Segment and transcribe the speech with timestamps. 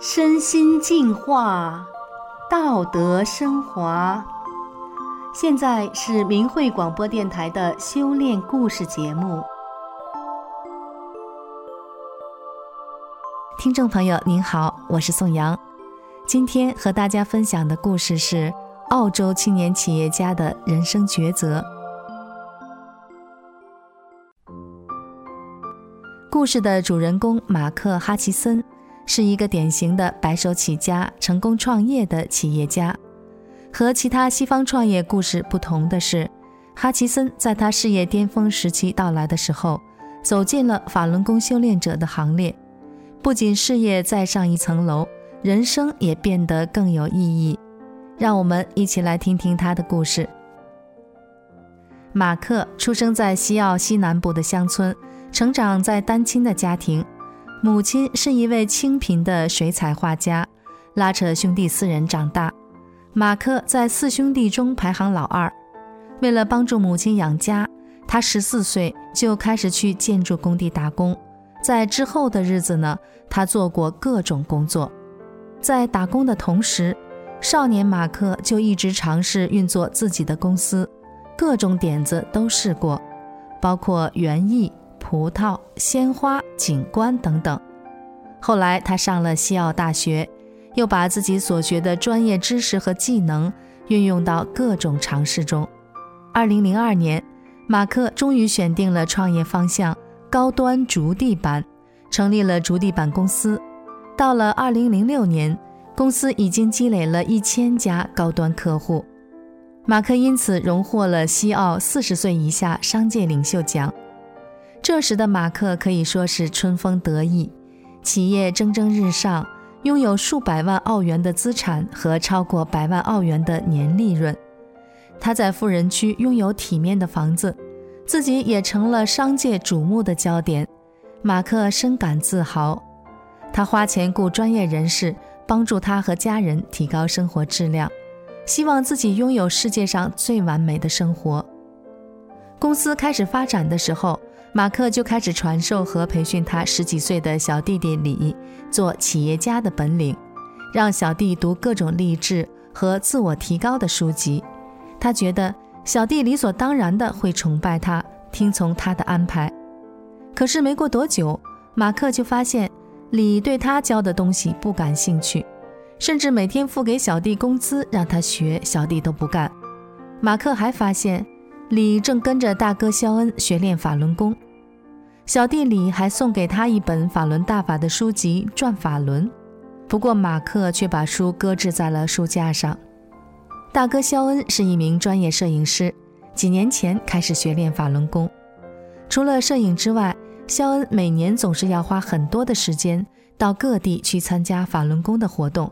[0.00, 1.84] 身心净化，
[2.48, 4.24] 道德升华。
[5.34, 9.42] 现在是明慧广播电台的修炼故事节目。
[13.58, 15.58] 听众朋友您好，我是宋阳。
[16.26, 18.52] 今天和大家分享的故事是
[18.90, 21.64] 澳洲青年企业家的人生抉择。
[26.38, 28.62] 故事的主人公马克·哈奇森。
[29.06, 32.94] 是一个典型的白手起家、成功创业的企业家。
[33.72, 36.30] 和其他西方创业故事不同的是，
[36.76, 39.80] 哈奇森在他事业巅峰时期到来的时候，
[40.22, 42.54] 走进了法轮功修炼者的行列。
[43.20, 45.08] 不仅事业再上一层楼，
[45.42, 47.58] 人生也变得更有意义。
[48.16, 50.28] 让我们一起来听听他的故事。
[52.12, 54.94] 马克出生在西澳西南部的乡村，
[55.30, 57.04] 成长在单亲的家庭。
[57.62, 60.46] 母亲是一位清贫的水彩画家，
[60.94, 62.52] 拉扯兄弟四人长大。
[63.12, 65.52] 马克在四兄弟中排行老二。
[66.20, 67.68] 为了帮助母亲养家，
[68.06, 71.16] 他十四岁就开始去建筑工地打工。
[71.62, 72.96] 在之后的日子呢，
[73.28, 74.90] 他做过各种工作。
[75.60, 76.96] 在打工的同时，
[77.40, 80.88] 少年马克就一直尝试运作自己的公司，
[81.36, 83.00] 各种点子都试过，
[83.60, 84.72] 包括园艺。
[85.00, 87.58] 葡萄、鲜花、景观等等。
[88.40, 90.28] 后来，他上了西澳大学，
[90.74, 93.52] 又把自己所学的专业知识和技能
[93.88, 95.66] 运用到各种尝试中。
[96.32, 97.22] 二零零二年，
[97.66, 99.96] 马克终于选定了创业方向——
[100.30, 101.64] 高端竹地板，
[102.10, 103.60] 成立了竹地板公司。
[104.16, 105.58] 到了二零零六年，
[105.96, 109.04] 公司已经积累了一千家高端客户。
[109.84, 113.92] 马克因此荣获了西澳四十岁以下商界领袖奖。
[114.88, 117.52] 这时的马克可以说是春风得意，
[118.02, 119.46] 企业蒸蒸日上，
[119.82, 124.34] 拥有数百万澳元的资产和超过百万澳元的年利润。
[125.20, 127.54] 他在富人区拥有体面的房子，
[128.06, 130.66] 自己也成了商界瞩目的焦点。
[131.20, 132.82] 马克深感自豪，
[133.52, 135.14] 他花钱雇专业人士
[135.46, 137.92] 帮助他和家人提高生活质量，
[138.46, 141.44] 希望自己拥有世界上最完美的生活。
[142.58, 144.18] 公司开始发展的时候，
[144.58, 148.34] 马克就开始传授和培训他十几岁的小弟弟李
[148.72, 150.16] 做企业家的本领，
[150.74, 154.42] 让小弟读各种励志和自我提高的书籍。
[154.98, 155.54] 他觉得
[155.84, 159.48] 小弟理所当然的会崇拜他，听从他的安排。
[160.34, 161.38] 可是没过多久，
[161.76, 162.68] 马克就发现
[163.10, 165.46] 李对他教的东西不感兴趣，
[166.00, 169.48] 甚至每天付给小弟工资让他学，小弟都不干。
[170.20, 171.24] 马克还发现。
[171.70, 174.34] 李正跟着大哥肖恩学练法轮功，
[175.28, 179.28] 小弟李还送给他一本法轮大法的书籍《转法轮》，
[179.86, 182.74] 不过马克却把书搁置在了书架上。
[183.70, 185.94] 大哥肖恩是一名专业摄影师，
[186.34, 188.26] 几年前开始学练法轮功。
[189.10, 190.16] 除了摄影之外，
[190.46, 193.06] 肖恩每年总是要花很多的时间
[193.36, 195.70] 到各地去参加法轮功的活动，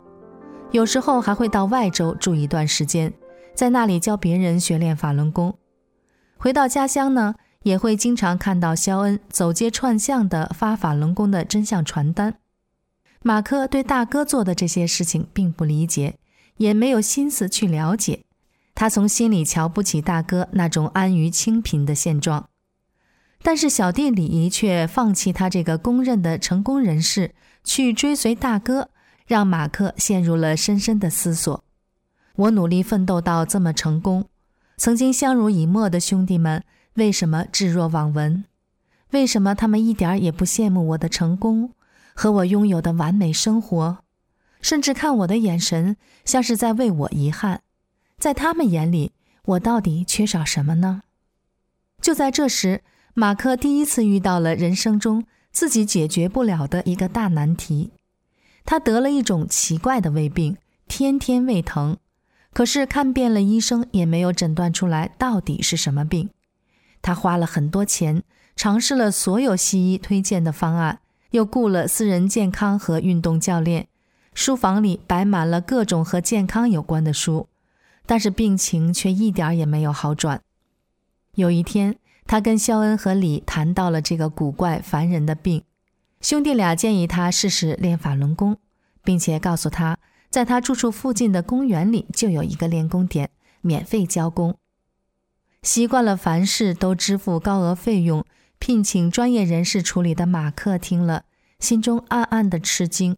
[0.69, 3.11] 有时候还会到外州住一段时间，
[3.55, 5.55] 在那里教别人学练法轮功。
[6.37, 7.33] 回到家乡呢，
[7.67, 12.35] 也会经常看到肖恩走街串巷的发法轮功的真相传单。
[13.21, 16.17] 马克对大哥做的这些事情并不理解，
[16.55, 18.23] 也没有心思去了解。
[18.73, 22.47] 他从心里瞧不起大哥那种安于清贫的现状。
[23.41, 27.35] 但是小弟李却放弃他这个公认的成功人士，
[27.65, 28.89] 去追随大哥，
[29.25, 31.63] 让马克陷入了深深的思索：
[32.35, 34.29] 我努力奋斗到这么成功。
[34.77, 36.63] 曾经相濡以沫的兄弟们，
[36.97, 38.43] 为什么置若罔闻？
[39.11, 41.73] 为什么他们一点也不羡慕我的成功
[42.15, 43.99] 和我拥有的完美生活？
[44.61, 47.61] 甚至看我的眼神像是在为我遗憾。
[48.17, 49.11] 在他们眼里，
[49.45, 51.03] 我到底缺少什么呢？
[52.01, 52.81] 就在这时，
[53.13, 57.91] 马克第一次遇到了人生中自己解决不了的一个大难题。
[58.65, 60.57] 他得了一种奇怪的胃病，
[60.87, 61.97] 天天胃疼。
[62.53, 66.31] 可是看遍了医生，也没有诊断出来到底是什么病。
[67.01, 68.23] 他花了很多钱，
[68.55, 70.99] 尝试了所有西医推荐的方案，
[71.31, 73.87] 又雇了私人健康和运动教练。
[74.33, 77.47] 书房里摆满了各种和健康有关的书，
[78.05, 80.41] 但是病情却一点也没有好转。
[81.35, 85.63] 有一天，他跟肖恩和李谈到了这个古怪烦人的病，
[86.21, 88.57] 兄弟俩建议他试试练法轮功，
[89.03, 89.97] 并且告诉他。
[90.29, 93.29] 在他住处附近的公园里就有一个练功点，
[93.61, 94.55] 免费教功。
[95.61, 98.25] 习惯了凡事都支付高额费用，
[98.59, 101.23] 聘请专业人士处理的马克听了，
[101.59, 103.17] 心中暗暗的吃惊。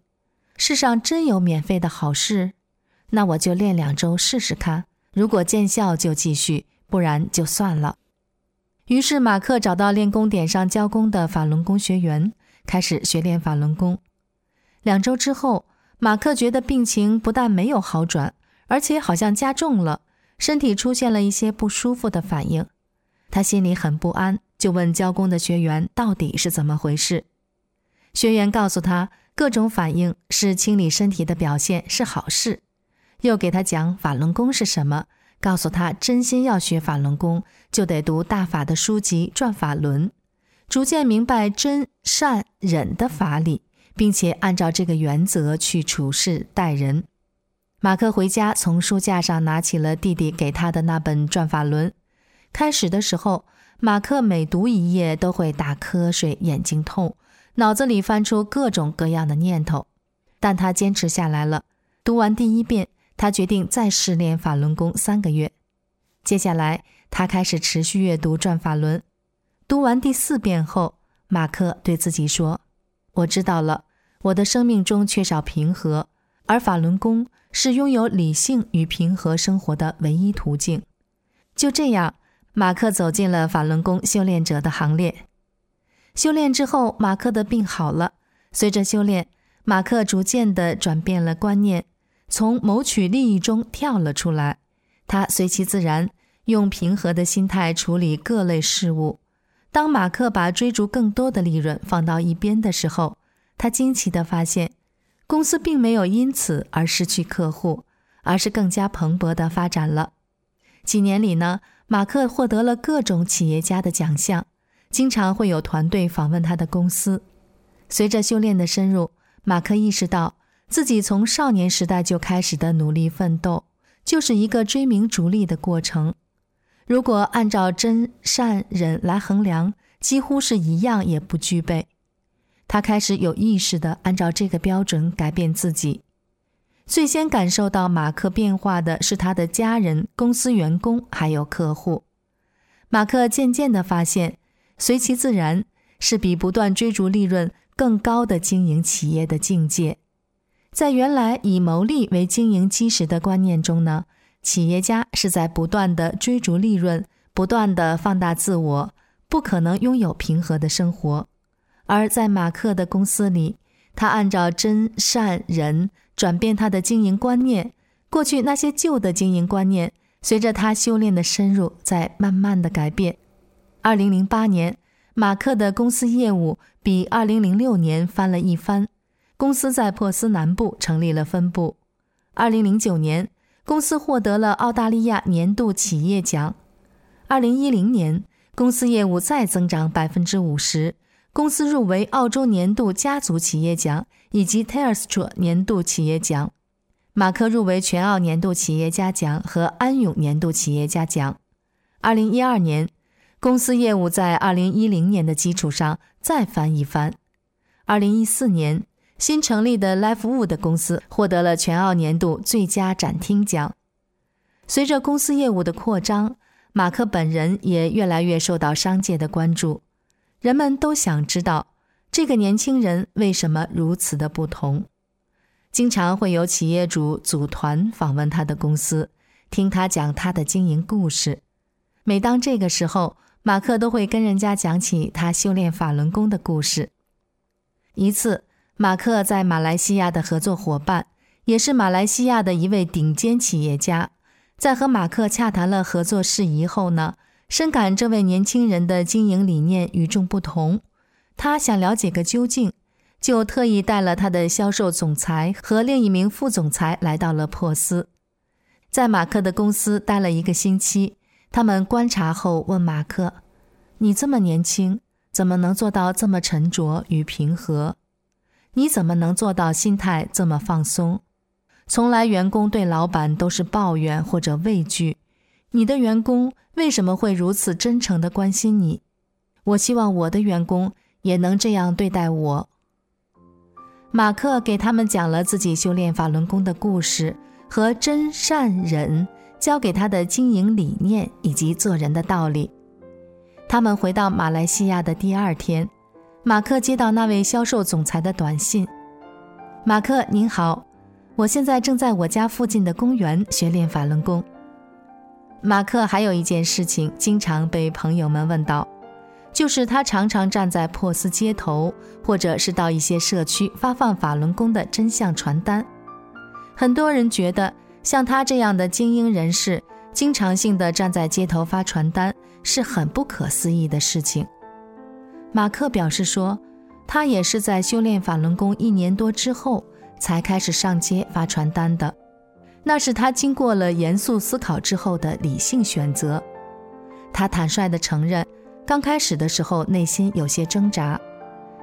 [0.57, 2.51] 世上真有免费的好事？
[3.12, 7.95] 那我就练两周试试看，如果见效就继续，不然就算了。
[8.88, 12.33] 于是马克找到练功点上教功的法轮功学员，
[12.65, 14.00] 开始学练法轮功。
[14.81, 15.65] 两周之后，
[16.00, 18.33] 马克觉得病情不但没有好转，
[18.68, 20.01] 而且好像加重了，
[20.39, 22.65] 身体出现了一些不舒服的反应。
[23.30, 27.25] 他心里很不安，就问教功的学员到底是怎么回事。
[28.15, 32.63] 学员告诉他，各种反应是清理身体的表现，是好事。
[33.21, 35.06] 又给他讲法轮功是什么，
[35.39, 40.09] 告诉他真心要学法轮功，就得读大法的书籍，转法轮，
[40.68, 43.62] 逐渐明白真善忍的法理，
[43.95, 47.03] 并且按照这个原则去处事待人。
[47.81, 51.93] 马克回家，从书架上拿起了弟弟给他的那本转法轮。
[52.51, 53.45] 开始的时候，
[53.79, 57.15] 马克每读一页都会打瞌睡，眼睛痛。
[57.55, 59.87] 脑子里翻出各种各样的念头，
[60.41, 61.63] 但他坚持下来了。
[62.03, 65.53] 读完第一遍，他决定再试练法轮功三个月。
[66.25, 68.99] 接下来，他开始持续阅读《转法轮》。
[69.69, 70.95] 读完第四遍后，
[71.29, 72.59] 马克对自己说
[73.13, 73.85] ：“我知道了，
[74.23, 76.09] 我的生命中缺少平和，
[76.45, 80.81] 而法轮功是拥有理性与平和生活的唯一途径。”
[81.55, 82.15] 就这样，
[82.53, 85.25] 马克走进了法轮功修炼者的行列。
[86.15, 88.13] 修炼之后，马克的病好了。
[88.51, 89.27] 随着修炼，
[89.63, 91.85] 马克逐渐地转变了观念，
[92.27, 94.57] 从谋取利益中跳了出来。
[95.05, 96.09] 他随其自然，
[96.45, 99.19] 用平和的心态处理各类事务。
[99.71, 103.17] 当马克把追逐更多的利润放到一边的时候，
[103.57, 104.71] 他惊奇地发现，
[105.29, 107.85] 公司并没有因此而失去客户，
[108.23, 110.13] 而是更加蓬勃地发展了。
[110.83, 114.47] 几年里呢，马克获得了各种企业家的奖项。
[114.89, 117.21] 经常会有团队访问他的公司。
[117.89, 119.11] 随着修炼的深入，
[119.43, 120.33] 马克意识到
[120.67, 123.65] 自己从少年时代就开始的努力奋斗，
[124.03, 126.15] 就是一个追名逐利的过程。
[126.87, 131.87] 如果按照真善忍来衡量，几乎是一样也不具备。
[132.69, 136.04] 他开始有意识地按照这个标准改变自己。
[136.86, 142.06] 最先感受到马克变化的是他的家人、公司员工还有客户。
[142.88, 144.38] 马克渐渐地发现。
[144.81, 145.66] 随其自然
[146.00, 149.98] 是比不断追逐利润更高的经营企业的境界。
[150.71, 154.06] 在原来以牟利为经营基石的观念中呢，
[154.42, 158.94] 企业家是在不断的追逐利润，不断的放大自我，
[159.27, 161.27] 不可能拥有平和的生活。
[161.89, 163.57] 而在马克的公司里，
[163.95, 167.74] 他按照真善人转变他的经营观念。
[168.12, 169.91] 过去那些旧的经营观念，
[170.21, 173.18] 随着他修炼的深入，在慢慢的改变。
[173.81, 174.77] 二零零八年，
[175.15, 178.88] 马克的公司业务比二零零六年翻了一番。
[179.35, 181.77] 公司在珀斯南部成立了分部。
[182.35, 183.30] 二零零九年，
[183.65, 186.53] 公司获得了澳大利亚年度企业奖。
[187.27, 190.94] 二零一零年，公司业务再增长百分之五十，
[191.33, 196.51] 公司入围澳洲年度家族企业奖以及 Telstra 年度企业奖。
[197.13, 201.39] 马克入围全澳年度企业家奖和安永年度企业家奖。
[202.01, 202.89] 二零一二年。
[203.41, 207.13] 公司业务在二零一零年的基础上再翻一番。
[207.85, 208.83] 二零一四年，
[209.18, 213.73] 新成立的 LifeWood 公司获得了全澳年度最佳展厅奖。
[214.68, 216.35] 随着公司业务的扩张，
[216.73, 219.83] 马克本人也越来越受到商界的关注。
[220.39, 221.67] 人们都想知道
[222.11, 224.85] 这个年轻人为什么如此的不同。
[225.71, 229.11] 经常会有企业主组团访问他的公司，
[229.49, 231.43] 听他讲他的经营故事。
[232.03, 236.91] 每当这个时候，马克都会跟人家讲起他修炼法轮功的故事。
[237.93, 238.45] 一次，
[238.77, 241.07] 马克在马来西亚的合作伙伴，
[241.45, 244.11] 也是马来西亚的一位顶尖企业家，
[244.57, 247.15] 在和马克洽谈了合作事宜后呢，
[247.49, 250.81] 深感这位年轻人的经营理念与众不同，
[251.35, 252.71] 他想了解个究竟，
[253.19, 258.07] 就特意带了他的销售总裁和另一名副总裁来到了珀斯，
[258.91, 261.18] 在马克的公司待了一个星期。
[261.51, 263.33] 他们观察后问马克
[263.97, 265.01] ：“你这么年轻，
[265.31, 267.95] 怎么能做到这么沉着与平和？
[268.75, 271.21] 你怎么能做到心态这么放松？
[271.87, 275.18] 从来员工对老板都是抱怨或者畏惧，
[275.71, 279.02] 你的员工为什么会如此真诚地关心你？
[279.64, 282.69] 我希望我的员工也能这样对待我。”
[284.11, 287.35] 马克给他们讲了自己修炼法轮功的故事
[287.69, 289.28] 和真善忍。
[289.59, 292.71] 教给他的经营理念以及做人的道理。
[293.68, 295.85] 他们回到马来西亚的第二天，
[296.44, 298.88] 马克接到那位销售总裁的短信
[299.83, 300.85] ：“马克您好，
[301.35, 304.42] 我现在正在我家附近的公园学练法轮功。”
[305.61, 308.87] 马克还有一件事情经常被朋友们问到，
[309.51, 315.85] 就是他常常站在珀斯街头，或者是到一些社区发放法轮功的真相传单。
[316.75, 317.73] 很多人觉得，
[318.04, 322.33] 像他这样的精英人士，经常性的站在街头发传单。
[322.61, 324.45] 是很不可思议的事情。
[325.54, 326.59] 马克表示说，
[327.07, 329.83] 他也是在修炼法轮功一年多之后，
[330.19, 332.13] 才开始上街发传单的。
[332.89, 336.43] 那是他经过了严肃思考之后的理性选择。
[337.31, 338.43] 他坦率地承认，
[338.83, 341.21] 刚开始的时候内心有些挣扎，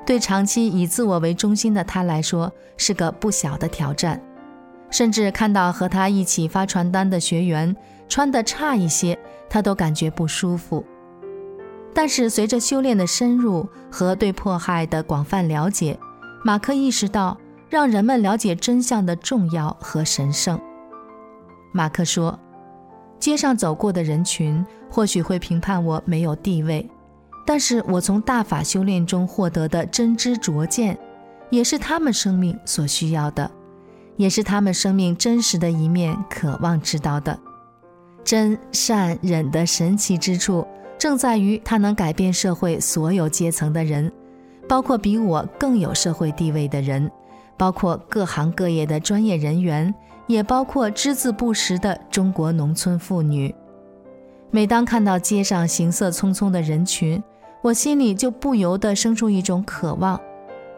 [0.05, 4.21] 对长期以自我为中心的他来说是个不小的挑战。
[4.91, 7.77] 甚至看到和他一起发传单的学员
[8.09, 9.17] 穿得差一些，
[9.49, 10.85] 他都感觉不舒服。
[11.95, 15.97] 但是随着修炼的深入和对迫害的广泛了解，
[16.45, 17.39] 马克意识到
[17.71, 20.61] 让人们了解真相的重要和神圣。
[21.77, 22.39] 马克说
[23.21, 26.89] ：“街上走过的人群或许会评判我没有地位，
[27.47, 30.99] 但是我从大法修炼中获得的真知灼见，
[31.51, 33.51] 也是他们生命所需要的。”
[34.17, 37.39] 也是他们生命真实的一面，渴望知道的。
[38.25, 40.67] 真善忍的神奇之处，
[40.97, 44.11] 正在于它能改变社会所有阶层的人，
[44.67, 47.11] 包括比我更有社会地位的人，
[47.57, 49.95] 包括各行各业的专业人员，
[50.27, 53.55] 也包括只字不识的中国农村妇女。
[54.51, 57.23] 每当看到街上行色匆匆的人群，
[57.63, 60.21] 我心里就不由得生出一种渴望，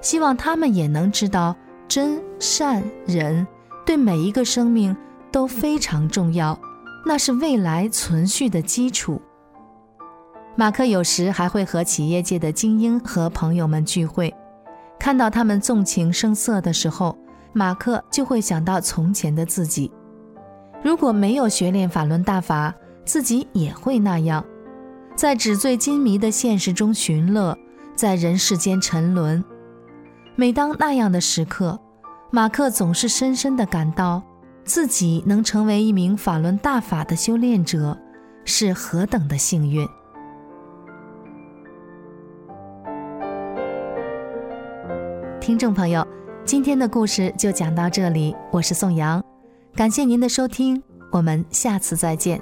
[0.01, 1.55] 希望他们也能知道。
[1.89, 3.47] 真善忍
[3.87, 4.95] 对每一个生命
[5.33, 6.61] 都非常重要，
[7.07, 9.19] 那是未来存续的基础。
[10.55, 14.35] 马克有时还会和企业界的精英和朋友们聚会，
[15.09, 17.17] 看到他们纵情声色的时候，
[17.55, 19.91] 马克就会想到从前的自己。
[20.83, 22.75] 如果没有学练法轮大法，
[23.07, 24.45] 自己也会那样，
[25.17, 27.57] 在纸醉金迷的现实中寻乐，
[27.97, 29.43] 在人世间沉沦。
[30.37, 31.81] 每当那样的时刻，
[32.31, 34.23] 马克总是深深地感到，
[34.63, 37.97] 自己能成为一名法轮大法的修炼者，
[38.45, 39.89] 是何等的幸运。
[45.49, 46.07] 听众朋友，
[46.45, 49.25] 今天的故事就讲到这里，我是宋阳，
[49.75, 52.39] 感谢您的收听，我们下次再见。